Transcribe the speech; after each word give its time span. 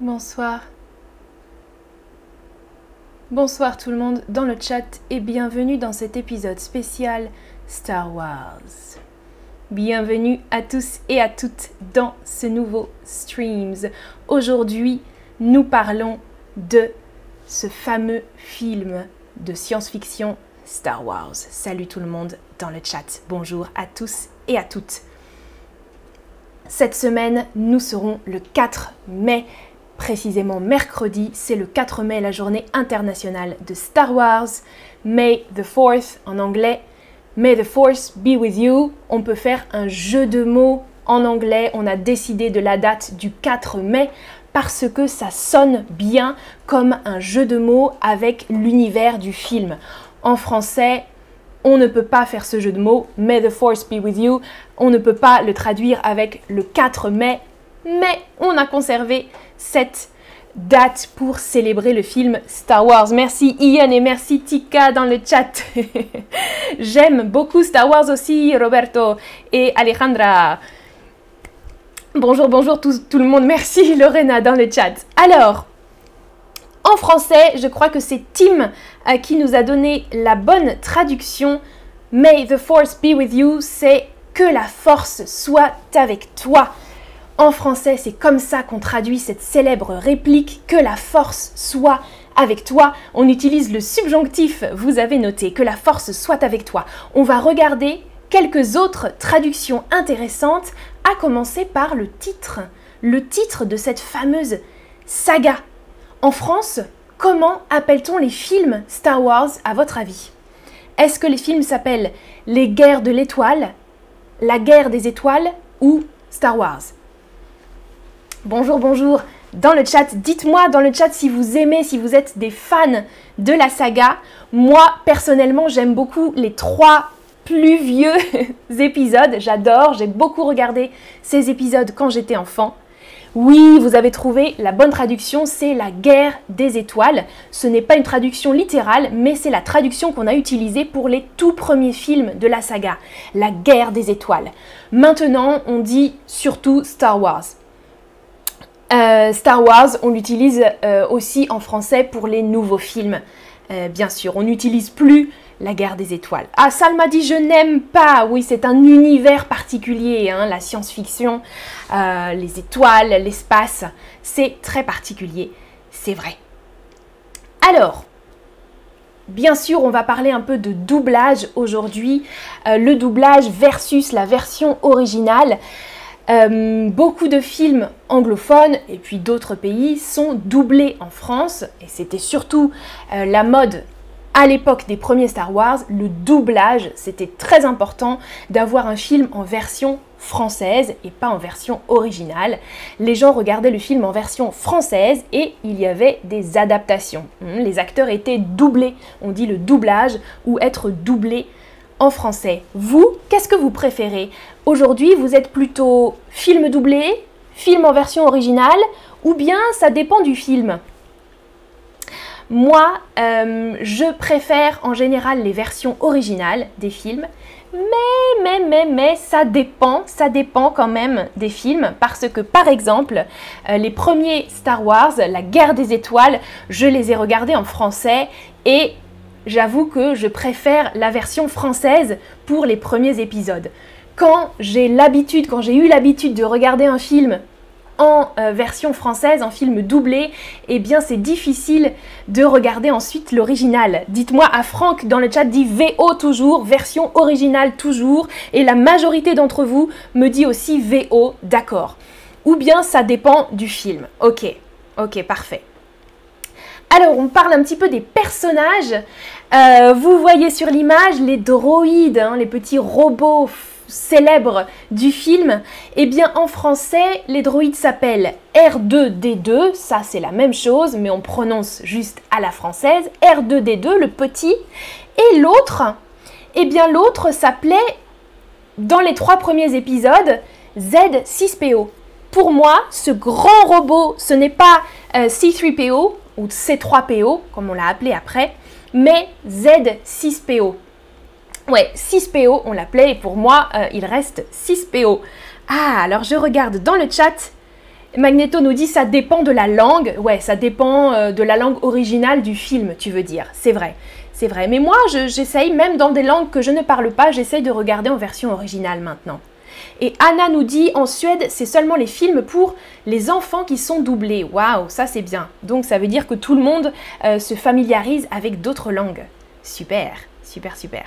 Bonsoir. 0.00 0.60
Bonsoir 3.32 3.76
tout 3.76 3.90
le 3.90 3.96
monde 3.96 4.22
dans 4.28 4.44
le 4.44 4.54
chat 4.60 5.00
et 5.10 5.18
bienvenue 5.18 5.76
dans 5.76 5.92
cet 5.92 6.16
épisode 6.16 6.60
spécial 6.60 7.32
Star 7.66 8.14
Wars. 8.14 8.60
Bienvenue 9.72 10.38
à 10.52 10.62
tous 10.62 11.00
et 11.08 11.20
à 11.20 11.28
toutes 11.28 11.70
dans 11.94 12.14
ce 12.24 12.46
nouveau 12.46 12.88
Streams. 13.02 13.90
Aujourd'hui, 14.28 15.02
nous 15.40 15.64
parlons 15.64 16.20
de 16.56 16.92
ce 17.48 17.66
fameux 17.66 18.22
film 18.36 19.04
de 19.38 19.52
science-fiction 19.52 20.36
Star 20.64 21.04
Wars. 21.04 21.34
Salut 21.34 21.88
tout 21.88 21.98
le 21.98 22.06
monde 22.06 22.38
dans 22.60 22.70
le 22.70 22.78
chat. 22.84 23.20
Bonjour 23.28 23.66
à 23.74 23.86
tous 23.86 24.28
et 24.46 24.56
à 24.58 24.62
toutes. 24.62 25.02
Cette 26.68 26.94
semaine, 26.94 27.46
nous 27.56 27.80
serons 27.80 28.20
le 28.26 28.40
4 28.40 28.92
mai 29.08 29.46
précisément 29.98 30.60
mercredi, 30.60 31.30
c'est 31.34 31.56
le 31.56 31.66
4 31.66 32.02
mai, 32.02 32.22
la 32.22 32.32
journée 32.32 32.64
internationale 32.72 33.56
de 33.66 33.74
Star 33.74 34.14
Wars. 34.14 34.48
May 35.04 35.44
the 35.54 35.60
4th 35.60 36.20
en 36.24 36.38
anglais. 36.38 36.80
May 37.36 37.56
the 37.56 37.64
Force 37.64 38.14
be 38.16 38.38
with 38.38 38.56
you. 38.56 38.92
On 39.10 39.20
peut 39.20 39.34
faire 39.34 39.66
un 39.72 39.88
jeu 39.88 40.26
de 40.26 40.44
mots 40.44 40.82
en 41.04 41.24
anglais. 41.26 41.70
On 41.74 41.86
a 41.86 41.96
décidé 41.96 42.48
de 42.48 42.60
la 42.60 42.78
date 42.78 43.16
du 43.16 43.30
4 43.30 43.78
mai 43.78 44.08
parce 44.54 44.86
que 44.88 45.06
ça 45.06 45.30
sonne 45.30 45.84
bien 45.90 46.36
comme 46.66 46.96
un 47.04 47.20
jeu 47.20 47.44
de 47.44 47.58
mots 47.58 47.92
avec 48.00 48.46
l'univers 48.48 49.18
du 49.18 49.32
film. 49.32 49.76
En 50.22 50.36
français, 50.36 51.04
on 51.64 51.76
ne 51.76 51.86
peut 51.86 52.04
pas 52.04 52.24
faire 52.24 52.44
ce 52.44 52.60
jeu 52.60 52.72
de 52.72 52.80
mots, 52.80 53.08
May 53.18 53.42
the 53.42 53.50
Force 53.50 53.84
be 53.84 54.02
with 54.02 54.16
you. 54.16 54.40
On 54.76 54.90
ne 54.90 54.98
peut 54.98 55.14
pas 55.14 55.42
le 55.42 55.54
traduire 55.54 56.00
avec 56.02 56.42
le 56.48 56.62
4 56.62 57.10
mai, 57.10 57.40
mais 57.84 58.20
on 58.40 58.56
a 58.56 58.66
conservé 58.66 59.28
cette 59.58 60.08
date 60.54 61.10
pour 61.14 61.38
célébrer 61.38 61.92
le 61.92 62.02
film 62.02 62.40
Star 62.46 62.84
Wars. 62.84 63.08
Merci 63.12 63.56
Ian 63.60 63.90
et 63.90 64.00
merci 64.00 64.40
Tika 64.40 64.92
dans 64.92 65.04
le 65.04 65.20
chat. 65.24 65.62
J'aime 66.78 67.28
beaucoup 67.28 67.62
Star 67.62 67.88
Wars 67.88 68.08
aussi, 68.08 68.56
Roberto 68.56 69.16
et 69.52 69.72
Alejandra. 69.76 70.58
Bonjour, 72.14 72.48
bonjour 72.48 72.80
tout, 72.80 73.18
le 73.18 73.24
monde. 73.24 73.44
Merci 73.44 73.94
Lorena 73.98 74.40
dans 74.40 74.54
le 74.54 74.68
chat. 74.70 74.94
Alors, 75.16 75.66
en 76.82 76.96
français, 76.96 77.52
je 77.56 77.68
crois 77.68 77.90
que 77.90 78.00
c'est 78.00 78.22
Tim 78.32 78.70
euh, 79.08 79.18
qui 79.18 79.36
nous 79.36 79.54
a 79.54 79.62
donné 79.62 80.06
la 80.12 80.34
bonne 80.34 80.80
traduction. 80.80 81.60
May 82.10 82.46
the 82.46 82.56
force 82.56 82.98
be 83.00 83.14
with 83.14 83.34
you, 83.34 83.60
c'est 83.60 84.08
que 84.32 84.42
la 84.42 84.62
force 84.62 85.26
soit 85.26 85.72
avec 85.94 86.34
toi. 86.34 86.70
En 87.40 87.52
français, 87.52 87.96
c'est 87.96 88.18
comme 88.18 88.40
ça 88.40 88.64
qu'on 88.64 88.80
traduit 88.80 89.20
cette 89.20 89.40
célèbre 89.40 89.94
réplique 89.94 90.60
que 90.66 90.74
la 90.74 90.96
force 90.96 91.52
soit 91.54 92.00
avec 92.34 92.64
toi. 92.64 92.94
On 93.14 93.28
utilise 93.28 93.72
le 93.72 93.78
subjonctif, 93.78 94.64
vous 94.74 94.98
avez 94.98 95.18
noté, 95.18 95.52
que 95.52 95.62
la 95.62 95.76
force 95.76 96.10
soit 96.10 96.42
avec 96.42 96.64
toi. 96.64 96.84
On 97.14 97.22
va 97.22 97.38
regarder 97.38 98.02
quelques 98.28 98.74
autres 98.74 99.16
traductions 99.20 99.84
intéressantes, 99.92 100.72
à 101.04 101.14
commencer 101.14 101.64
par 101.64 101.94
le 101.94 102.10
titre. 102.10 102.58
Le 103.02 103.24
titre 103.24 103.64
de 103.64 103.76
cette 103.76 104.00
fameuse 104.00 104.56
saga. 105.06 105.58
En 106.22 106.32
France, 106.32 106.80
comment 107.18 107.62
appelle-t-on 107.70 108.18
les 108.18 108.30
films 108.30 108.82
Star 108.88 109.22
Wars 109.22 109.50
à 109.64 109.74
votre 109.74 109.96
avis? 109.96 110.32
Est-ce 110.98 111.20
que 111.20 111.28
les 111.28 111.36
films 111.36 111.62
s'appellent 111.62 112.10
Les 112.48 112.68
guerres 112.68 113.02
de 113.02 113.12
l'étoile, 113.12 113.74
La 114.42 114.58
guerre 114.58 114.90
des 114.90 115.06
étoiles 115.06 115.52
ou 115.80 116.02
Star 116.30 116.58
Wars? 116.58 116.97
Bonjour, 118.48 118.78
bonjour 118.78 119.20
dans 119.52 119.74
le 119.74 119.84
chat. 119.84 120.06
Dites-moi 120.14 120.70
dans 120.70 120.80
le 120.80 120.90
chat 120.90 121.12
si 121.12 121.28
vous 121.28 121.58
aimez, 121.58 121.84
si 121.84 121.98
vous 121.98 122.14
êtes 122.14 122.38
des 122.38 122.48
fans 122.48 123.04
de 123.36 123.52
la 123.52 123.68
saga. 123.68 124.16
Moi, 124.54 124.80
personnellement, 125.04 125.68
j'aime 125.68 125.92
beaucoup 125.92 126.32
les 126.34 126.54
trois 126.54 127.10
plus 127.44 127.76
vieux 127.76 128.14
épisodes. 128.78 129.36
J'adore, 129.36 129.92
j'ai 129.98 130.06
beaucoup 130.06 130.44
regardé 130.44 130.90
ces 131.22 131.50
épisodes 131.50 131.90
quand 131.94 132.08
j'étais 132.08 132.36
enfant. 132.36 132.74
Oui, 133.34 133.78
vous 133.82 133.94
avez 133.94 134.10
trouvé 134.10 134.54
la 134.58 134.72
bonne 134.72 134.88
traduction, 134.88 135.44
c'est 135.44 135.74
la 135.74 135.90
guerre 135.90 136.32
des 136.48 136.78
étoiles. 136.78 137.24
Ce 137.50 137.66
n'est 137.66 137.82
pas 137.82 137.96
une 137.96 138.02
traduction 138.02 138.52
littérale, 138.52 139.10
mais 139.12 139.34
c'est 139.34 139.50
la 139.50 139.60
traduction 139.60 140.12
qu'on 140.12 140.26
a 140.26 140.32
utilisée 140.32 140.86
pour 140.86 141.10
les 141.10 141.26
tout 141.36 141.52
premiers 141.52 141.92
films 141.92 142.32
de 142.40 142.46
la 142.46 142.62
saga, 142.62 142.96
la 143.34 143.50
guerre 143.50 143.92
des 143.92 144.10
étoiles. 144.10 144.52
Maintenant, 144.90 145.60
on 145.66 145.80
dit 145.80 146.14
surtout 146.26 146.82
Star 146.82 147.20
Wars. 147.20 147.44
Euh, 148.92 149.32
Star 149.32 149.62
Wars, 149.62 149.96
on 150.02 150.08
l'utilise 150.10 150.64
euh, 150.84 151.06
aussi 151.08 151.46
en 151.50 151.60
français 151.60 152.04
pour 152.04 152.26
les 152.26 152.42
nouveaux 152.42 152.78
films, 152.78 153.20
euh, 153.70 153.88
bien 153.88 154.08
sûr. 154.08 154.36
On 154.36 154.42
n'utilise 154.42 154.88
plus 154.88 155.30
la 155.60 155.74
guerre 155.74 155.96
des 155.96 156.14
étoiles. 156.14 156.46
Ah, 156.56 156.70
Salma 156.70 157.06
dit 157.06 157.22
je 157.22 157.34
n'aime 157.34 157.82
pas. 157.82 158.26
Oui, 158.30 158.42
c'est 158.42 158.64
un 158.64 158.76
univers 158.76 159.44
particulier, 159.46 160.30
hein, 160.30 160.46
la 160.46 160.60
science-fiction, 160.60 161.42
les 161.92 162.58
étoiles, 162.58 163.22
l'espace. 163.22 163.84
C'est 164.22 164.56
très 164.62 164.84
particulier, 164.84 165.52
c'est 165.90 166.14
vrai. 166.14 166.36
Alors, 167.68 168.04
Bien 169.28 169.54
sûr, 169.54 169.84
on 169.84 169.90
va 169.90 170.04
parler 170.04 170.30
un 170.30 170.40
peu 170.40 170.56
de 170.56 170.72
doublage 170.72 171.48
aujourd'hui, 171.54 172.22
le 172.64 172.94
doublage 172.94 173.50
versus 173.50 174.12
la 174.12 174.24
version 174.24 174.78
originale. 174.80 175.58
Euh, 176.30 176.90
beaucoup 176.90 177.28
de 177.28 177.40
films 177.40 177.88
anglophones 178.10 178.76
et 178.90 178.98
puis 178.98 179.18
d'autres 179.18 179.54
pays 179.54 179.96
sont 179.96 180.34
doublés 180.34 180.96
en 181.00 181.08
France 181.08 181.64
et 181.80 181.86
c'était 181.86 182.18
surtout 182.18 182.70
euh, 183.14 183.24
la 183.24 183.44
mode 183.44 183.82
à 184.34 184.46
l'époque 184.46 184.84
des 184.86 184.96
premiers 184.96 185.26
Star 185.26 185.52
Wars, 185.52 185.80
le 185.88 186.08
doublage, 186.08 186.92
c'était 186.94 187.26
très 187.38 187.64
important 187.64 188.18
d'avoir 188.50 188.86
un 188.86 188.94
film 188.94 189.26
en 189.32 189.42
version 189.42 189.98
française 190.18 190.94
et 191.02 191.10
pas 191.10 191.28
en 191.28 191.38
version 191.38 191.80
originale. 191.88 192.58
Les 193.00 193.14
gens 193.14 193.32
regardaient 193.32 193.70
le 193.70 193.78
film 193.78 194.04
en 194.04 194.12
version 194.12 194.52
française 194.52 195.24
et 195.32 195.54
il 195.64 195.80
y 195.80 195.86
avait 195.86 196.20
des 196.22 196.56
adaptations. 196.56 197.24
Hmm, 197.40 197.58
les 197.58 197.78
acteurs 197.78 198.08
étaient 198.08 198.38
doublés, 198.38 198.94
on 199.22 199.32
dit 199.32 199.46
le 199.46 199.56
doublage 199.56 200.18
ou 200.46 200.58
être 200.60 200.90
doublé 200.90 201.46
en 201.98 202.10
français. 202.10 202.62
Vous, 202.74 203.16
qu'est-ce 203.28 203.48
que 203.48 203.56
vous 203.56 203.70
préférez? 203.70 204.30
Aujourd'hui, 204.66 205.14
vous 205.14 205.34
êtes 205.34 205.50
plutôt 205.50 206.14
film 206.30 206.68
doublé, 206.68 207.02
film 207.54 207.84
en 207.84 207.92
version 207.92 208.26
originale, 208.26 208.78
ou 209.24 209.34
bien 209.34 209.58
ça 209.72 209.90
dépend 209.90 210.20
du 210.20 210.36
film? 210.36 210.78
Moi, 212.50 212.94
euh, 213.18 213.76
je 213.82 214.10
préfère 214.12 214.80
en 214.82 214.94
général 214.94 215.42
les 215.42 215.52
versions 215.52 215.96
originales 216.00 216.68
des 216.78 216.88
films, 216.88 217.26
mais, 217.74 218.42
mais, 218.42 218.60
mais, 218.66 218.86
mais, 218.86 219.16
ça 219.16 219.44
dépend, 219.44 220.02
ça 220.06 220.30
dépend 220.30 220.70
quand 220.70 220.88
même 220.88 221.26
des 221.36 221.50
films, 221.50 221.92
parce 222.00 222.26
que 222.28 222.40
par 222.40 222.66
exemple, 222.66 223.26
euh, 223.68 223.76
les 223.76 223.90
premiers 223.90 224.46
Star 224.48 224.86
Wars, 224.86 225.12
La 225.18 225.42
guerre 225.42 225.74
des 225.74 225.92
étoiles, 225.92 226.40
je 226.70 226.86
les 226.86 227.12
ai 227.12 227.16
regardés 227.16 227.54
en 227.54 227.64
français 227.64 228.28
et 228.64 228.94
j'avoue 229.48 229.86
que 229.86 230.14
je 230.14 230.28
préfère 230.28 230.92
la 230.94 231.10
version 231.10 231.48
française 231.48 232.18
pour 232.46 232.66
les 232.66 232.76
premiers 232.76 233.18
épisodes. 233.18 233.70
Quand 234.14 234.52
j'ai 234.60 234.88
l'habitude, 234.88 235.48
quand 235.48 235.62
j'ai 235.62 235.74
eu 235.74 235.88
l'habitude 235.88 236.34
de 236.34 236.44
regarder 236.44 236.84
un 236.84 236.98
film 236.98 237.40
en 237.96 238.28
euh, 238.38 238.52
version 238.52 238.92
française, 238.92 239.42
en 239.42 239.50
film 239.50 239.82
doublé, 239.82 240.30
eh 240.68 240.78
bien 240.78 241.00
c'est 241.00 241.16
difficile 241.16 241.92
de 242.28 242.44
regarder 242.44 242.90
ensuite 242.90 243.32
l'original. 243.32 244.04
Dites-moi 244.08 244.48
à 244.52 244.62
Franck 244.62 245.06
dans 245.06 245.18
le 245.18 245.30
chat 245.30 245.44
dit 245.44 245.64
VO 245.64 246.14
toujours, 246.14 246.64
version 246.64 247.10
originale 247.16 247.72
toujours, 247.76 248.28
et 248.52 248.62
la 248.62 248.74
majorité 248.74 249.34
d'entre 249.34 249.64
vous 249.64 249.88
me 250.14 250.28
dit 250.28 250.46
aussi 250.46 250.80
VO, 250.80 251.34
d'accord. 251.42 251.96
Ou 252.44 252.54
bien 252.54 252.82
ça 252.82 253.02
dépend 253.02 253.48
du 253.52 253.66
film. 253.66 254.06
Ok, 254.20 254.44
ok, 254.96 255.22
parfait. 255.24 255.62
Alors, 256.90 257.18
on 257.18 257.28
parle 257.28 257.52
un 257.52 257.62
petit 257.62 257.76
peu 257.76 257.88
des 257.88 258.00
personnages. 258.00 258.94
Euh, 259.54 259.94
vous 259.94 260.18
voyez 260.18 260.50
sur 260.50 260.66
l'image 260.66 261.20
les 261.20 261.38
droïdes, 261.38 262.18
hein, 262.18 262.36
les 262.36 262.44
petits 262.44 262.78
robots 262.78 263.48
célèbres 263.86 264.66
du 264.90 265.10
film. 265.10 265.62
Eh 265.96 266.04
bien, 266.04 266.30
en 266.34 266.46
français, 266.46 267.22
les 267.28 267.40
droïdes 267.40 267.74
s'appellent 267.74 268.34
R2D2. 268.54 269.72
Ça, 269.74 270.02
c'est 270.04 270.20
la 270.20 270.32
même 270.32 270.52
chose, 270.52 270.96
mais 270.96 271.08
on 271.08 271.22
prononce 271.22 271.80
juste 271.84 272.20
à 272.30 272.40
la 272.40 272.50
française. 272.50 273.10
R2D2, 273.22 273.96
le 273.96 274.08
petit. 274.08 274.54
Et 275.16 275.38
l'autre, 275.38 275.94
eh 276.54 276.66
bien, 276.66 276.88
l'autre 276.88 277.32
s'appelait, 277.32 277.76
dans 278.76 279.00
les 279.00 279.14
trois 279.14 279.38
premiers 279.38 279.74
épisodes, 279.74 280.40
Z6PO. 280.78 281.88
Pour 282.30 282.52
moi, 282.52 282.82
ce 282.90 283.10
grand 283.10 283.64
robot, 283.66 284.14
ce 284.18 284.34
n'est 284.34 284.50
pas 284.50 284.82
euh, 285.16 285.28
C3PO, 285.28 286.12
ou 286.36 286.46
C3PO, 286.46 287.40
comme 287.54 287.70
on 287.70 287.74
l'a 287.74 287.88
appelé 287.88 288.12
après, 288.12 288.54
mais 288.92 289.28
Z6PO. 289.48 290.74
Ouais, 291.68 291.90
6PO, 291.94 292.62
on 292.64 292.72
l'appelait, 292.72 293.12
et 293.12 293.14
pour 293.14 293.36
moi, 293.36 293.68
euh, 293.74 293.86
il 293.92 294.04
reste 294.04 294.44
6PO. 294.52 295.20
Ah, 295.68 296.02
alors 296.02 296.24
je 296.24 296.34
regarde 296.34 296.78
dans 296.78 296.94
le 296.94 297.10
chat. 297.10 297.52
Magneto 298.16 298.60
nous 298.60 298.72
dit 298.72 298.86
ça 298.86 299.04
dépend 299.04 299.42
de 299.42 299.52
la 299.52 299.66
langue. 299.66 300.14
Ouais, 300.18 300.40
ça 300.40 300.56
dépend 300.56 301.12
euh, 301.12 301.30
de 301.30 301.42
la 301.42 301.56
langue 301.56 301.84
originale 301.84 302.40
du 302.40 302.54
film, 302.54 302.94
tu 302.98 303.10
veux 303.10 303.22
dire. 303.22 303.46
C'est 303.52 303.72
vrai. 303.72 303.94
C'est 304.32 304.48
vrai. 304.48 304.66
Mais 304.68 304.78
moi, 304.78 304.96
j'essaye, 305.26 305.72
même 305.72 305.96
dans 305.96 306.10
des 306.10 306.22
langues 306.22 306.48
que 306.48 306.62
je 306.62 306.70
ne 306.70 306.80
parle 306.80 307.10
pas, 307.10 307.32
j'essaye 307.32 307.60
de 307.60 307.70
regarder 307.70 308.08
en 308.08 308.16
version 308.16 308.52
originale 308.52 309.00
maintenant. 309.00 309.40
Et 310.00 310.12
Anna 310.20 310.48
nous 310.48 310.62
dit 310.62 310.92
en 310.94 311.06
Suède, 311.06 311.46
c'est 311.48 311.66
seulement 311.66 311.96
les 311.96 312.06
films 312.06 312.42
pour 312.42 312.76
les 313.06 313.30
enfants 313.30 313.64
qui 313.64 313.76
sont 313.76 314.00
doublés. 314.00 314.44
Waouh, 314.44 314.88
ça 314.88 315.06
c'est 315.06 315.22
bien. 315.22 315.48
Donc 315.62 315.84
ça 315.84 315.98
veut 315.98 316.06
dire 316.06 316.26
que 316.26 316.34
tout 316.34 316.54
le 316.54 316.62
monde 316.62 316.92
euh, 317.24 317.38
se 317.38 317.54
familiarise 317.54 318.28
avec 318.30 318.60
d'autres 318.60 318.92
langues. 318.92 319.24
Super, 319.62 320.12
super, 320.44 320.76
super. 320.76 321.04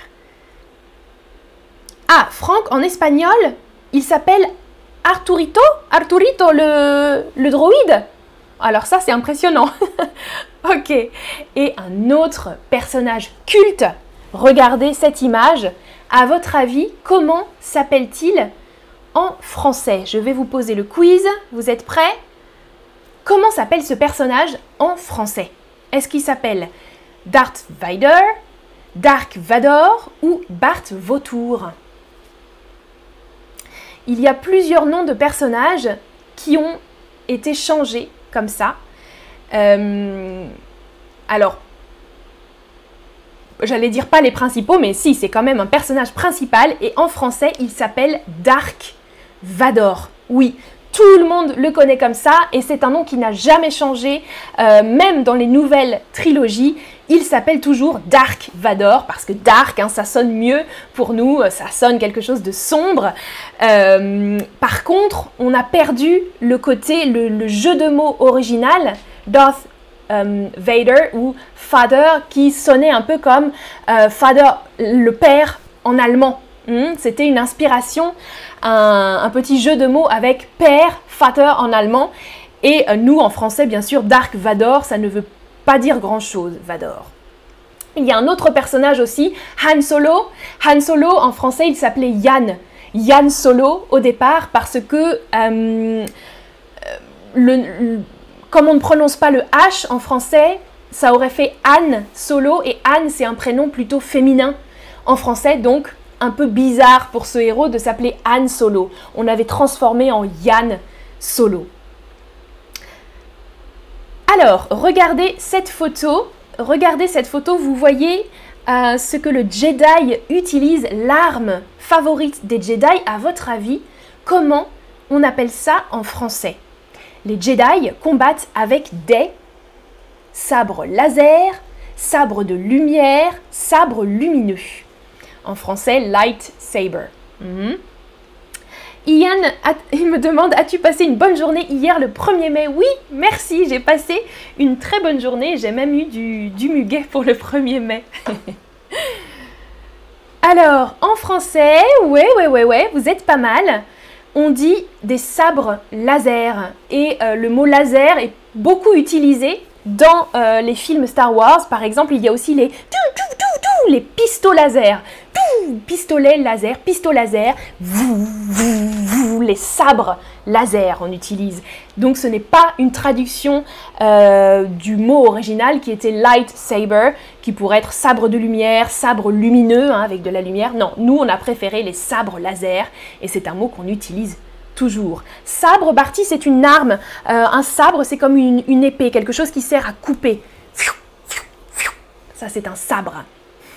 Ah, 2.08 2.28
Franck, 2.30 2.70
en 2.70 2.80
espagnol, 2.80 3.34
il 3.94 4.02
s'appelle 4.02 4.46
Arturito? 5.04 5.62
Arturito, 5.90 6.52
le, 6.52 7.24
le 7.34 7.50
droïde? 7.50 8.04
Alors 8.60 8.84
ça, 8.84 9.00
c'est 9.00 9.12
impressionnant. 9.12 9.70
ok. 10.64 10.90
Et 11.56 11.74
un 11.78 12.10
autre 12.10 12.50
personnage 12.68 13.32
culte. 13.46 13.86
Regardez 14.34 14.92
cette 14.92 15.22
image. 15.22 15.70
À 16.10 16.26
votre 16.26 16.54
avis, 16.56 16.88
comment 17.02 17.48
s'appelle-t-il 17.60 18.50
en 19.14 19.36
français 19.40 20.04
Je 20.06 20.18
vais 20.18 20.32
vous 20.32 20.44
poser 20.44 20.74
le 20.74 20.84
quiz. 20.84 21.22
Vous 21.52 21.70
êtes 21.70 21.84
prêts? 21.84 22.18
Comment 23.24 23.50
s'appelle 23.50 23.82
ce 23.82 23.94
personnage 23.94 24.58
en 24.78 24.96
français? 24.96 25.50
Est-ce 25.92 26.08
qu'il 26.08 26.20
s'appelle 26.20 26.68
Darth 27.26 27.66
Vader, 27.80 28.20
Dark 28.96 29.36
Vador 29.36 30.10
ou 30.22 30.40
Bart 30.48 30.82
Vautour? 30.90 31.70
Il 34.08 34.20
y 34.20 34.26
a 34.26 34.34
plusieurs 34.34 34.86
noms 34.86 35.04
de 35.04 35.12
personnages 35.12 35.88
qui 36.34 36.56
ont 36.56 36.78
été 37.28 37.54
changés 37.54 38.10
comme 38.32 38.48
ça. 38.48 38.74
Euh, 39.54 40.46
alors, 41.28 41.58
j'allais 43.62 43.90
dire 43.90 44.06
pas 44.06 44.20
les 44.20 44.32
principaux, 44.32 44.78
mais 44.80 44.92
si, 44.92 45.14
c'est 45.14 45.28
quand 45.28 45.42
même 45.44 45.60
un 45.60 45.66
personnage 45.66 46.12
principal. 46.12 46.74
Et 46.80 46.92
en 46.96 47.06
français, 47.06 47.52
il 47.60 47.70
s'appelle 47.70 48.20
Dark 48.42 48.94
Vador. 49.42 50.08
Oui, 50.28 50.56
tout 50.92 51.18
le 51.18 51.24
monde 51.24 51.54
le 51.56 51.70
connaît 51.70 51.96
comme 51.96 52.14
ça 52.14 52.32
et 52.52 52.60
c'est 52.60 52.84
un 52.84 52.90
nom 52.90 53.04
qui 53.04 53.16
n'a 53.16 53.32
jamais 53.32 53.70
changé, 53.70 54.22
euh, 54.58 54.82
même 54.82 55.24
dans 55.24 55.34
les 55.34 55.46
nouvelles 55.46 56.00
trilogies. 56.12 56.76
Il 57.08 57.22
s'appelle 57.22 57.60
toujours 57.60 58.00
Dark 58.06 58.50
Vador 58.54 59.06
parce 59.06 59.24
que 59.24 59.32
Dark, 59.32 59.78
hein, 59.78 59.88
ça 59.88 60.04
sonne 60.04 60.32
mieux 60.32 60.60
pour 60.94 61.14
nous, 61.14 61.40
ça 61.50 61.68
sonne 61.70 61.98
quelque 61.98 62.20
chose 62.20 62.42
de 62.42 62.52
sombre. 62.52 63.12
Euh, 63.62 64.38
par 64.60 64.84
contre, 64.84 65.30
on 65.38 65.54
a 65.54 65.62
perdu 65.62 66.20
le 66.40 66.58
côté, 66.58 67.06
le, 67.06 67.48
jeu 67.48 67.74
de 67.74 67.88
mots 67.88 68.16
original, 68.20 68.94
Darth 69.26 69.66
euh, 70.10 70.48
Vader 70.58 71.10
ou 71.14 71.34
Father, 71.54 72.20
qui 72.28 72.50
sonnait 72.50 72.90
un 72.90 73.02
peu 73.02 73.16
comme 73.16 73.50
Father, 74.10 74.50
le 74.78 75.10
père 75.10 75.58
en 75.84 75.98
allemand. 75.98 76.40
Hmm, 76.68 76.94
c'était 76.98 77.26
une 77.26 77.38
inspiration 77.38 78.14
un, 78.62 79.30
petit 79.32 79.60
jeu 79.60 79.76
de 79.76 79.86
mots 79.86 80.06
avec 80.10 80.48
père, 80.58 81.00
Vater 81.18 81.54
en 81.58 81.72
allemand. 81.72 82.10
Et 82.62 82.84
euh, 82.88 82.96
nous, 82.96 83.18
en 83.18 83.30
français, 83.30 83.66
bien 83.66 83.82
sûr, 83.82 84.02
Dark 84.02 84.34
Vador, 84.36 84.84
ça 84.84 84.98
ne 84.98 85.08
veut 85.08 85.24
pas 85.64 85.78
dire 85.78 85.98
grand-chose, 85.98 86.58
Vador. 86.64 87.06
Il 87.96 88.04
y 88.04 88.12
a 88.12 88.16
un 88.16 88.28
autre 88.28 88.50
personnage 88.50 89.00
aussi, 89.00 89.34
Han 89.66 89.82
Solo. 89.82 90.28
Han 90.64 90.80
Solo, 90.80 91.08
en 91.08 91.32
français, 91.32 91.66
il 91.68 91.76
s'appelait 91.76 92.10
Yann. 92.10 92.56
Yann 92.94 93.30
Solo 93.30 93.86
au 93.90 94.00
départ 94.00 94.48
parce 94.52 94.78
que 94.80 95.20
euh, 95.34 96.06
le, 97.34 98.00
comme 98.50 98.68
on 98.68 98.74
ne 98.74 98.80
prononce 98.80 99.16
pas 99.16 99.30
le 99.30 99.40
H 99.52 99.86
en 99.90 99.98
français, 99.98 100.60
ça 100.90 101.14
aurait 101.14 101.30
fait 101.30 101.54
Anne 101.64 102.04
Solo 102.14 102.62
et 102.64 102.76
Anne 102.84 103.08
c'est 103.08 103.24
un 103.24 103.32
prénom 103.34 103.70
plutôt 103.70 103.98
féminin 103.98 104.54
en 105.06 105.16
français 105.16 105.56
donc 105.56 105.88
un 106.22 106.30
peu 106.30 106.46
bizarre 106.46 107.08
pour 107.10 107.26
ce 107.26 107.38
héros 107.38 107.68
de 107.68 107.78
s'appeler 107.78 108.16
Han 108.24 108.46
Solo. 108.46 108.90
On 109.16 109.26
avait 109.26 109.44
transformé 109.44 110.12
en 110.12 110.24
Yann 110.44 110.78
Solo. 111.18 111.66
Alors, 114.32 114.68
regardez 114.70 115.34
cette 115.38 115.68
photo. 115.68 116.28
Regardez 116.58 117.08
cette 117.08 117.26
photo, 117.26 117.56
vous 117.56 117.74
voyez 117.74 118.24
euh, 118.68 118.96
ce 118.96 119.16
que 119.16 119.28
le 119.28 119.40
Jedi 119.40 120.16
utilise, 120.30 120.86
l'arme 120.92 121.60
favorite 121.78 122.46
des 122.46 122.62
Jedi. 122.62 122.86
À 123.04 123.18
votre 123.18 123.48
avis, 123.48 123.82
comment 124.24 124.68
on 125.10 125.24
appelle 125.24 125.50
ça 125.50 125.84
en 125.90 126.04
français? 126.04 126.56
Les 127.26 127.40
Jedi 127.40 127.90
combattent 128.00 128.48
avec 128.54 128.90
des 129.06 129.30
sabres 130.32 130.86
laser, 130.86 131.52
sabres 131.96 132.44
de 132.44 132.54
lumière, 132.54 133.32
sabres 133.50 134.04
lumineux 134.04 134.56
en 135.44 135.54
français 135.54 136.00
lightsaber. 136.00 137.06
Mhm. 137.40 137.76
Ian 139.06 139.30
il 139.92 140.06
me 140.10 140.18
demande 140.18 140.54
As-tu 140.54 140.78
passé 140.78 141.04
une 141.04 141.16
bonne 141.16 141.36
journée 141.36 141.66
hier 141.68 141.98
le 141.98 142.08
1er 142.08 142.50
mai? 142.50 142.68
Oui, 142.68 142.86
merci, 143.10 143.68
j'ai 143.68 143.80
passé 143.80 144.20
une 144.58 144.78
très 144.78 145.00
bonne 145.00 145.20
journée. 145.20 145.56
J'ai 145.56 145.72
même 145.72 145.94
eu 145.94 146.04
du, 146.04 146.50
du 146.50 146.68
muguet 146.68 147.04
pour 147.10 147.24
le 147.24 147.34
1er 147.34 147.80
mai. 147.80 148.04
Alors, 150.42 150.96
en 151.00 151.14
français, 151.14 151.78
ouais, 152.04 152.26
ouais, 152.36 152.48
ouais, 152.48 152.64
ouais, 152.64 152.90
vous 152.92 153.08
êtes 153.08 153.24
pas 153.24 153.36
mal. 153.36 153.82
On 154.34 154.50
dit 154.50 154.74
des 155.02 155.18
sabres 155.18 155.78
laser. 155.92 156.72
Et 156.90 157.16
euh, 157.22 157.36
le 157.36 157.48
mot 157.48 157.64
laser 157.64 158.18
est 158.18 158.32
beaucoup 158.54 158.94
utilisé 158.94 159.62
dans 159.84 160.28
euh, 160.34 160.60
les 160.60 160.74
films 160.74 161.06
Star 161.06 161.34
Wars. 161.34 161.68
Par 161.68 161.82
exemple, 161.82 162.14
il 162.14 162.22
y 162.22 162.28
a 162.28 162.32
aussi 162.32 162.54
les 162.54 162.70
les 163.88 164.00
pistolets 164.00 164.68
laser 164.68 165.02
pistolet 165.86 166.36
laser, 166.38 166.78
pistolet 166.78 167.24
laser, 167.24 167.54
les 169.40 169.54
sabres 169.54 170.18
laser 170.46 170.98
on 171.00 171.12
utilise. 171.12 171.62
Donc 171.96 172.16
ce 172.16 172.26
n'est 172.26 172.40
pas 172.40 172.74
une 172.78 172.92
traduction 172.92 173.64
euh, 174.00 174.64
du 174.64 174.96
mot 174.96 175.26
original 175.26 175.80
qui 175.80 175.90
était 175.90 176.10
lightsaber, 176.10 177.12
qui 177.40 177.52
pourrait 177.52 177.78
être 177.78 177.92
sabre 177.92 178.28
de 178.28 178.38
lumière, 178.38 178.90
sabre 178.90 179.30
lumineux 179.30 179.90
hein, 179.90 180.02
avec 180.02 180.22
de 180.22 180.30
la 180.30 180.40
lumière. 180.40 180.74
Non, 180.74 180.92
nous 180.96 181.16
on 181.16 181.28
a 181.28 181.36
préféré 181.36 181.82
les 181.82 181.92
sabres 181.92 182.38
laser 182.38 182.86
et 183.20 183.28
c'est 183.28 183.48
un 183.48 183.54
mot 183.54 183.68
qu'on 183.68 183.88
utilise 183.88 184.36
toujours. 184.74 185.22
Sabre, 185.44 185.92
Barty, 185.92 186.24
c'est 186.24 186.46
une 186.46 186.64
arme. 186.64 186.92
Euh, 187.28 187.44
un 187.52 187.62
sabre, 187.62 188.04
c'est 188.04 188.16
comme 188.16 188.38
une, 188.38 188.64
une 188.68 188.84
épée, 188.84 189.10
quelque 189.10 189.32
chose 189.32 189.50
qui 189.50 189.60
sert 189.60 189.86
à 189.86 189.92
couper. 189.92 190.40
Ça, 192.34 192.48
c'est 192.48 192.66
un 192.66 192.74
sabre. 192.74 193.22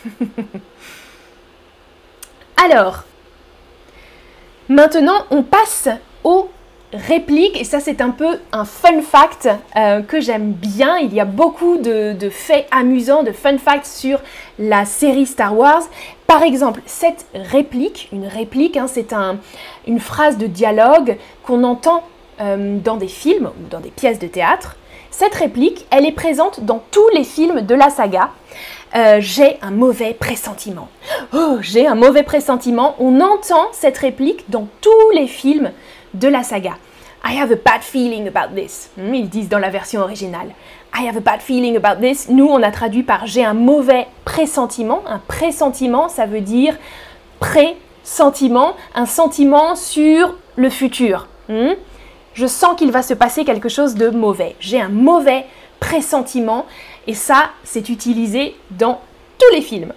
Alors, 2.63 3.03
maintenant, 4.69 5.25
on 5.29 5.43
passe 5.43 5.89
aux 6.23 6.49
répliques, 6.93 7.59
et 7.59 7.63
ça 7.63 7.79
c'est 7.79 8.01
un 8.01 8.11
peu 8.11 8.39
un 8.51 8.65
fun 8.65 9.01
fact 9.01 9.49
euh, 9.75 10.01
que 10.01 10.21
j'aime 10.21 10.51
bien. 10.51 10.97
Il 10.97 11.13
y 11.13 11.19
a 11.19 11.25
beaucoup 11.25 11.77
de, 11.77 12.15
faits 12.29 12.67
amusants, 12.71 13.23
de 13.23 13.31
fun 13.31 13.57
facts 13.57 13.85
sur 13.85 14.19
la 14.57 14.85
série 14.85 15.25
Star 15.25 15.57
Wars. 15.57 15.83
Par 16.27 16.43
exemple, 16.43 16.81
cette 16.85 17.25
réplique, 17.33 18.09
une 18.11 18.27
réplique, 18.27 18.77
hein, 18.77 18.87
c'est 18.87 19.13
une 19.87 19.99
phrase 19.99 20.37
de 20.37 20.47
dialogue 20.47 21.17
qu'on 21.43 21.63
entend 21.63 22.03
euh, 22.41 22.77
dans 22.79 22.97
des 22.97 23.07
films 23.07 23.47
ou 23.47 23.69
dans 23.69 23.79
des 23.79 23.91
pièces 23.91 24.19
de 24.19 24.27
théâtre. 24.27 24.75
Cette 25.17 25.35
réplique, 25.35 25.85
elle 25.91 26.05
est 26.05 26.11
présente 26.11 26.65
dans 26.65 26.83
tous 26.91 27.07
les 27.13 27.23
films 27.23 27.61
de 27.61 27.73
la 27.73 27.89
saga. 27.89 28.31
Euh, 28.97 29.19
j'ai 29.21 29.57
un 29.61 29.71
mauvais 29.71 30.13
pressentiment. 30.13 30.89
Oh, 31.33 31.59
j'ai 31.61 31.87
un 31.87 31.95
mauvais 31.95 32.23
pressentiment. 32.23 32.97
On 32.99 33.21
entend 33.21 33.67
cette 33.71 33.97
réplique 33.97 34.43
dans 34.49 34.67
tous 34.81 35.09
les 35.13 35.27
films 35.27 35.71
de 36.15 36.27
la 36.27 36.43
saga. 36.43 36.73
I 37.25 37.39
have 37.39 37.49
a 37.49 37.55
bad 37.55 37.81
feeling 37.81 38.27
about 38.27 38.53
this. 38.57 38.89
Hmm, 38.97 39.13
ils 39.13 39.29
disent 39.29 39.47
dans 39.47 39.57
la 39.57 39.69
version 39.69 40.01
originale. 40.01 40.49
I 40.93 41.07
have 41.07 41.15
a 41.15 41.21
bad 41.21 41.39
feeling 41.39 41.77
about 41.77 42.01
this. 42.01 42.27
Nous, 42.27 42.47
on 42.47 42.61
a 42.61 42.71
traduit 42.71 43.03
par 43.03 43.25
j'ai 43.25 43.45
un 43.45 43.53
mauvais 43.53 44.07
pressentiment. 44.25 45.01
Un 45.07 45.19
pressentiment, 45.19 46.09
ça 46.09 46.25
veut 46.25 46.41
dire 46.41 46.75
pressentiment, 47.39 48.73
un 48.93 49.05
sentiment 49.05 49.77
sur 49.77 50.35
le 50.57 50.69
futur. 50.69 51.27
Hmm? 51.47 51.75
Je 52.35 52.47
sens 52.47 52.77
qu'il 52.77 52.91
va 52.91 53.01
se 53.01 53.13
passer 53.13 53.45
quelque 53.45 53.69
chose 53.69 53.95
de 53.95 54.09
mauvais. 54.09 54.55
J'ai 54.59 54.79
un 54.79 54.89
mauvais 54.89 55.45
pressentiment. 55.79 56.65
Et 57.07 57.13
ça, 57.13 57.51
c'est 57.63 57.89
utilisé 57.89 58.55
dans 58.71 59.01
tous 59.39 59.55
les 59.55 59.61
films. 59.61 59.93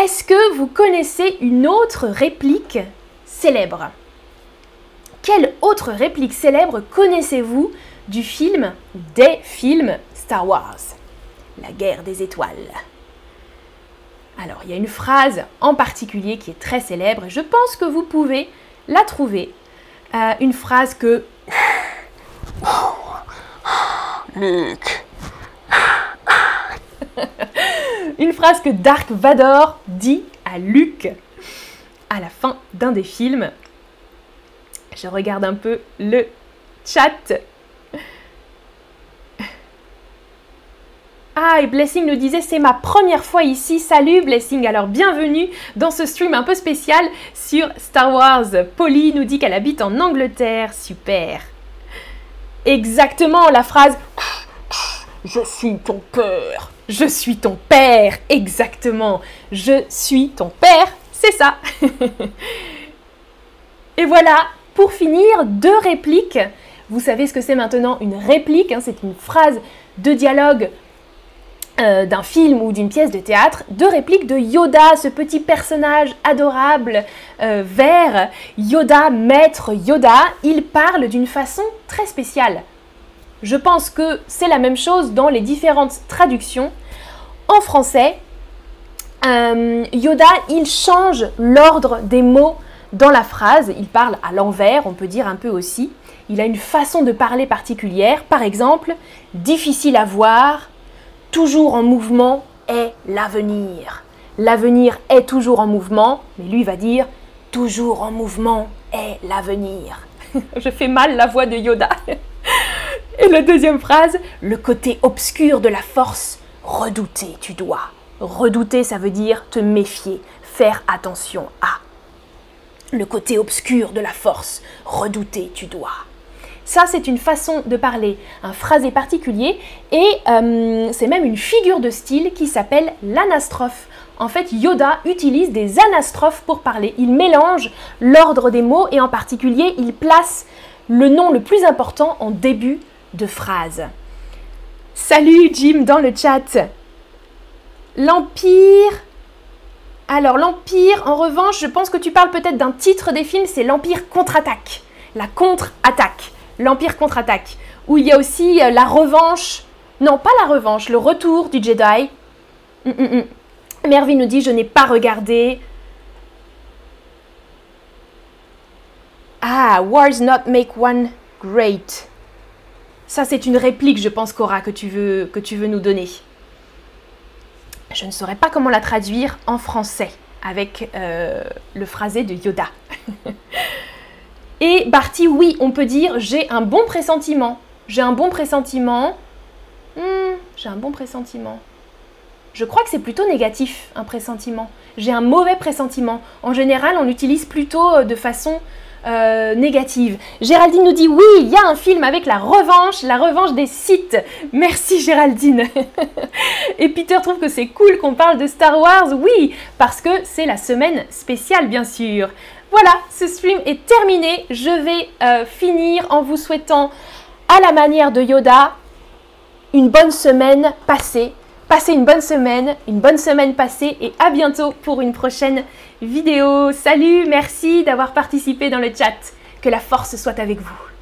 Est-ce 0.00 0.24
que 0.24 0.54
vous 0.56 0.66
connaissez 0.66 1.36
une 1.40 1.66
autre 1.66 2.06
réplique 2.06 2.78
célèbre? 3.26 3.90
Quelle 5.22 5.52
autre 5.60 5.92
réplique 5.92 6.32
célèbre 6.32 6.80
connaissez-vous 6.80 7.70
du 8.06 8.22
film, 8.22 8.72
des 9.14 9.40
films 9.42 9.98
Star 10.14 10.46
Wars? 10.46 10.78
La 11.60 11.72
guerre 11.72 12.02
des 12.02 12.22
étoiles. 12.22 12.72
Alors, 14.42 14.60
il 14.64 14.70
y 14.70 14.72
a 14.72 14.76
une 14.76 14.86
phrase 14.86 15.42
en 15.60 15.74
particulier 15.74 16.38
qui 16.38 16.52
est 16.52 16.58
très 16.58 16.80
célèbre 16.80 17.24
je 17.28 17.40
pense 17.40 17.76
que 17.76 17.84
vous 17.84 18.04
pouvez 18.04 18.48
la 18.86 19.02
trouver 19.02 19.52
Euh, 20.14 20.32
une 20.40 20.52
phrase 20.52 20.94
que... 20.94 21.24
Luke. 24.36 25.04
une 28.18 28.32
phrase 28.32 28.62
que 28.62 28.70
Dark 28.70 29.10
Vador 29.10 29.80
dit 29.86 30.22
à 30.44 30.58
Luke 30.58 31.08
à 32.10 32.20
la 32.20 32.28
fin 32.28 32.58
d'un 32.74 32.92
des 32.92 33.02
films. 33.02 33.50
Je 34.96 35.08
regarde 35.08 35.44
un 35.44 35.54
peu 35.54 35.80
le 35.98 36.26
chat. 36.84 37.32
Ah, 41.40 41.60
et 41.62 41.68
Blessing 41.68 42.04
nous 42.04 42.16
disait 42.16 42.40
c'est 42.40 42.58
ma 42.58 42.72
première 42.72 43.24
fois 43.24 43.44
ici. 43.44 43.78
Salut 43.78 44.22
Blessing, 44.22 44.66
alors 44.66 44.88
bienvenue 44.88 45.46
dans 45.76 45.92
ce 45.92 46.04
stream 46.04 46.34
un 46.34 46.42
peu 46.42 46.56
spécial 46.56 47.04
sur 47.32 47.68
Star 47.76 48.12
Wars. 48.12 48.46
Polly 48.76 49.12
nous 49.14 49.22
dit 49.22 49.38
qu'elle 49.38 49.52
habite 49.52 49.80
en 49.80 50.00
Angleterre. 50.00 50.74
Super. 50.74 51.42
Exactement 52.64 53.50
la 53.50 53.62
phrase 53.62 53.96
Je 55.24 55.38
suis 55.44 55.76
ton 55.76 56.02
père. 56.10 56.72
Je 56.88 57.04
suis 57.04 57.36
ton 57.36 57.56
père. 57.68 58.18
Exactement. 58.28 59.20
Je 59.52 59.84
suis 59.88 60.30
ton 60.30 60.48
père. 60.48 60.92
C'est 61.12 61.34
ça. 61.34 61.58
et 63.96 64.06
voilà, 64.06 64.48
pour 64.74 64.92
finir, 64.92 65.44
deux 65.44 65.78
répliques. 65.78 66.40
Vous 66.90 66.98
savez 66.98 67.28
ce 67.28 67.32
que 67.32 67.42
c'est 67.42 67.54
maintenant 67.54 67.98
une 68.00 68.16
réplique, 68.16 68.72
hein, 68.72 68.80
c'est 68.82 69.04
une 69.04 69.14
phrase 69.14 69.60
de 69.98 70.14
dialogue 70.14 70.70
euh, 71.80 72.06
d'un 72.06 72.24
film 72.24 72.60
ou 72.60 72.72
d'une 72.72 72.88
pièce 72.88 73.12
de 73.12 73.20
théâtre, 73.20 73.62
deux 73.70 73.88
répliques 73.88 74.26
de 74.26 74.36
Yoda, 74.36 74.96
ce 75.00 75.06
petit 75.06 75.38
personnage 75.38 76.10
adorable 76.24 77.04
euh, 77.40 77.62
vert. 77.64 78.30
Yoda, 78.58 79.10
maître 79.10 79.72
Yoda, 79.72 80.24
il 80.42 80.64
parle 80.64 81.06
d'une 81.06 81.28
façon 81.28 81.62
très 81.86 82.06
spéciale. 82.06 82.62
Je 83.44 83.54
pense 83.54 83.90
que 83.90 84.18
c'est 84.26 84.48
la 84.48 84.58
même 84.58 84.76
chose 84.76 85.12
dans 85.12 85.28
les 85.28 85.40
différentes 85.40 85.94
traductions. 86.08 86.72
En 87.46 87.60
français, 87.60 88.18
euh, 89.24 89.84
Yoda, 89.92 90.24
il 90.48 90.66
change 90.66 91.26
l'ordre 91.38 92.00
des 92.02 92.22
mots 92.22 92.56
dans 92.92 93.10
la 93.10 93.22
phrase. 93.22 93.72
Il 93.78 93.86
parle 93.86 94.16
à 94.28 94.32
l'envers, 94.32 94.86
on 94.86 94.94
peut 94.94 95.06
dire 95.06 95.28
un 95.28 95.36
peu 95.36 95.48
aussi. 95.48 95.92
Il 96.28 96.40
a 96.40 96.44
une 96.44 96.56
façon 96.56 97.02
de 97.02 97.12
parler 97.12 97.46
particulière. 97.46 98.24
Par 98.24 98.42
exemple, 98.42 98.96
difficile 99.34 99.96
à 99.96 100.04
voir, 100.04 100.67
toujours 101.30 101.74
en 101.74 101.82
mouvement 101.82 102.44
est 102.68 102.92
l'avenir. 103.06 104.04
L'avenir 104.38 104.98
est 105.08 105.28
toujours 105.28 105.60
en 105.60 105.66
mouvement, 105.66 106.22
mais 106.38 106.44
lui 106.44 106.64
va 106.64 106.76
dire 106.76 107.06
toujours 107.50 108.02
en 108.02 108.10
mouvement 108.10 108.68
est 108.92 109.18
l'avenir. 109.26 110.06
Je 110.56 110.70
fais 110.70 110.88
mal 110.88 111.16
la 111.16 111.26
voix 111.26 111.46
de 111.46 111.56
Yoda. 111.56 111.88
Et 113.18 113.28
la 113.28 113.42
deuxième 113.42 113.80
phrase, 113.80 114.18
le 114.42 114.56
côté 114.56 114.98
obscur 115.02 115.60
de 115.60 115.68
la 115.68 115.82
force, 115.82 116.38
redouter 116.62 117.36
tu 117.40 117.54
dois. 117.54 117.90
Redouter, 118.20 118.84
ça 118.84 118.98
veut 118.98 119.10
dire 119.10 119.44
te 119.50 119.58
méfier, 119.58 120.20
faire 120.42 120.82
attention 120.86 121.48
à. 121.60 121.80
Le 122.92 123.04
côté 123.04 123.38
obscur 123.38 123.90
de 123.90 124.00
la 124.00 124.12
force, 124.12 124.62
redouter 124.84 125.50
tu 125.54 125.66
dois. 125.66 126.06
Ça, 126.68 126.84
c'est 126.86 127.06
une 127.06 127.16
façon 127.16 127.62
de 127.64 127.78
parler, 127.78 128.18
un 128.42 128.52
phrasé 128.52 128.90
particulier, 128.90 129.58
et 129.90 130.06
euh, 130.28 130.90
c'est 130.92 131.06
même 131.06 131.24
une 131.24 131.38
figure 131.38 131.80
de 131.80 131.88
style 131.88 132.34
qui 132.34 132.46
s'appelle 132.46 132.92
l'anastrophe. 133.02 133.88
En 134.18 134.28
fait, 134.28 134.52
Yoda 134.52 134.98
utilise 135.06 135.50
des 135.50 135.80
anastrophes 135.80 136.42
pour 136.44 136.60
parler. 136.60 136.94
Il 136.98 137.08
mélange 137.08 137.72
l'ordre 138.02 138.50
des 138.50 138.60
mots 138.60 138.86
et 138.92 139.00
en 139.00 139.08
particulier, 139.08 139.76
il 139.78 139.94
place 139.94 140.44
le 140.88 141.08
nom 141.08 141.32
le 141.32 141.40
plus 141.40 141.64
important 141.64 142.18
en 142.20 142.30
début 142.30 142.80
de 143.14 143.26
phrase. 143.26 143.84
Salut 144.92 145.48
Jim 145.54 145.84
dans 145.86 146.00
le 146.00 146.12
chat. 146.14 146.68
L'Empire. 147.96 148.92
Alors 150.06 150.36
l'Empire, 150.36 151.04
en 151.06 151.16
revanche, 151.16 151.60
je 151.60 151.66
pense 151.66 151.88
que 151.88 151.96
tu 151.96 152.10
parles 152.10 152.30
peut-être 152.30 152.58
d'un 152.58 152.72
titre 152.72 153.12
des 153.12 153.24
films, 153.24 153.46
c'est 153.46 153.64
l'Empire 153.64 154.10
contre-attaque. 154.10 154.82
La 155.14 155.28
contre-attaque 155.28 156.32
l'Empire 156.58 156.96
contre-attaque, 156.96 157.56
où 157.86 157.98
il 157.98 158.06
y 158.06 158.12
a 158.12 158.18
aussi 158.18 158.62
euh, 158.62 158.70
la 158.70 158.84
revanche, 158.84 159.64
non 160.00 160.18
pas 160.18 160.30
la 160.42 160.48
revanche, 160.48 160.88
le 160.88 160.98
retour 160.98 161.48
du 161.48 161.62
Jedi. 161.62 162.10
Mm, 162.84 162.90
mm, 162.90 163.16
mm. 163.16 163.24
Mervyn 163.88 164.16
nous 164.16 164.26
dit 164.26 164.40
je 164.40 164.50
n'ai 164.50 164.64
pas 164.64 164.86
regardé. 164.86 165.60
Ah, 169.40 169.82
wars 169.82 170.20
not 170.20 170.50
make 170.50 170.76
one 170.76 171.10
great. 171.40 172.08
Ça 173.06 173.24
c'est 173.24 173.46
une 173.46 173.56
réplique, 173.56 173.98
je 173.98 174.08
pense, 174.08 174.32
Cora, 174.32 174.60
que 174.60 174.70
tu 174.70 174.88
veux, 174.88 175.30
que 175.32 175.40
tu 175.40 175.56
veux 175.56 175.66
nous 175.68 175.80
donner. 175.80 176.08
Je 177.94 178.04
ne 178.04 178.10
saurais 178.10 178.34
pas 178.34 178.50
comment 178.50 178.68
la 178.68 178.80
traduire 178.80 179.38
en 179.46 179.56
français 179.56 180.10
avec 180.42 180.90
euh, 180.94 181.42
le 181.74 181.86
phrasé 181.86 182.22
de 182.22 182.34
Yoda. 182.34 182.66
Et 184.60 184.86
Barty, 184.86 185.28
oui, 185.28 185.56
on 185.60 185.70
peut 185.70 185.86
dire 185.86 186.18
j'ai 186.18 186.48
un 186.50 186.60
bon 186.60 186.84
pressentiment. 186.86 187.58
J'ai 187.86 188.02
un 188.02 188.12
bon 188.12 188.28
pressentiment. 188.28 189.16
Hmm, 189.96 190.36
j'ai 190.56 190.68
un 190.68 190.76
bon 190.76 190.90
pressentiment. 190.90 191.58
Je 192.54 192.64
crois 192.64 192.82
que 192.82 192.90
c'est 192.90 192.98
plutôt 192.98 193.26
négatif, 193.28 193.90
un 193.94 194.04
pressentiment. 194.04 194.70
J'ai 194.96 195.12
un 195.12 195.20
mauvais 195.20 195.56
pressentiment. 195.56 196.20
En 196.42 196.52
général, 196.52 196.96
on 196.98 197.04
l'utilise 197.04 197.44
plutôt 197.44 197.94
euh, 197.94 198.04
de 198.04 198.16
façon 198.16 198.60
euh, 199.06 199.54
négative. 199.54 200.18
Géraldine 200.40 200.82
nous 200.82 200.92
dit 200.92 201.06
oui, 201.06 201.22
il 201.40 201.48
y 201.48 201.56
a 201.56 201.68
un 201.68 201.76
film 201.76 202.02
avec 202.02 202.26
la 202.26 202.38
revanche, 202.38 203.02
la 203.04 203.16
revanche 203.16 203.52
des 203.52 203.66
sites. 203.66 204.16
Merci 204.52 205.00
Géraldine. 205.00 205.68
Et 206.80 206.88
Peter 206.88 207.16
trouve 207.22 207.38
que 207.38 207.48
c'est 207.48 207.68
cool 207.68 207.98
qu'on 207.98 208.14
parle 208.14 208.38
de 208.38 208.48
Star 208.48 208.76
Wars. 208.78 209.12
Oui, 209.12 209.54
parce 209.78 210.00
que 210.00 210.10
c'est 210.24 210.46
la 210.46 210.56
semaine 210.56 211.04
spéciale, 211.10 211.68
bien 211.68 211.84
sûr. 211.84 212.28
Voilà, 212.70 212.94
ce 213.10 213.26
stream 213.26 213.60
est 213.64 213.84
terminé. 213.86 214.46
Je 214.50 214.70
vais 214.70 215.08
euh, 215.22 215.44
finir 215.46 216.06
en 216.10 216.22
vous 216.22 216.36
souhaitant, 216.36 216.90
à 217.48 217.60
la 217.60 217.72
manière 217.72 218.12
de 218.12 218.20
Yoda, 218.20 218.72
une 219.72 219.88
bonne 219.88 220.10
semaine 220.10 220.72
passée. 220.86 221.32
Passez 221.66 221.92
une 221.92 222.04
bonne 222.04 222.20
semaine, 222.20 222.76
une 222.86 223.00
bonne 223.00 223.18
semaine 223.18 223.54
passée 223.54 223.96
et 224.00 224.12
à 224.18 224.30
bientôt 224.30 224.72
pour 224.82 225.00
une 225.00 225.12
prochaine 225.12 225.64
vidéo. 226.00 226.72
Salut, 226.72 227.26
merci 227.26 227.84
d'avoir 227.84 228.12
participé 228.12 228.70
dans 228.70 228.78
le 228.78 228.90
chat. 228.94 229.16
Que 229.60 229.68
la 229.68 229.80
force 229.80 230.16
soit 230.16 230.38
avec 230.38 230.60
vous. 230.60 230.97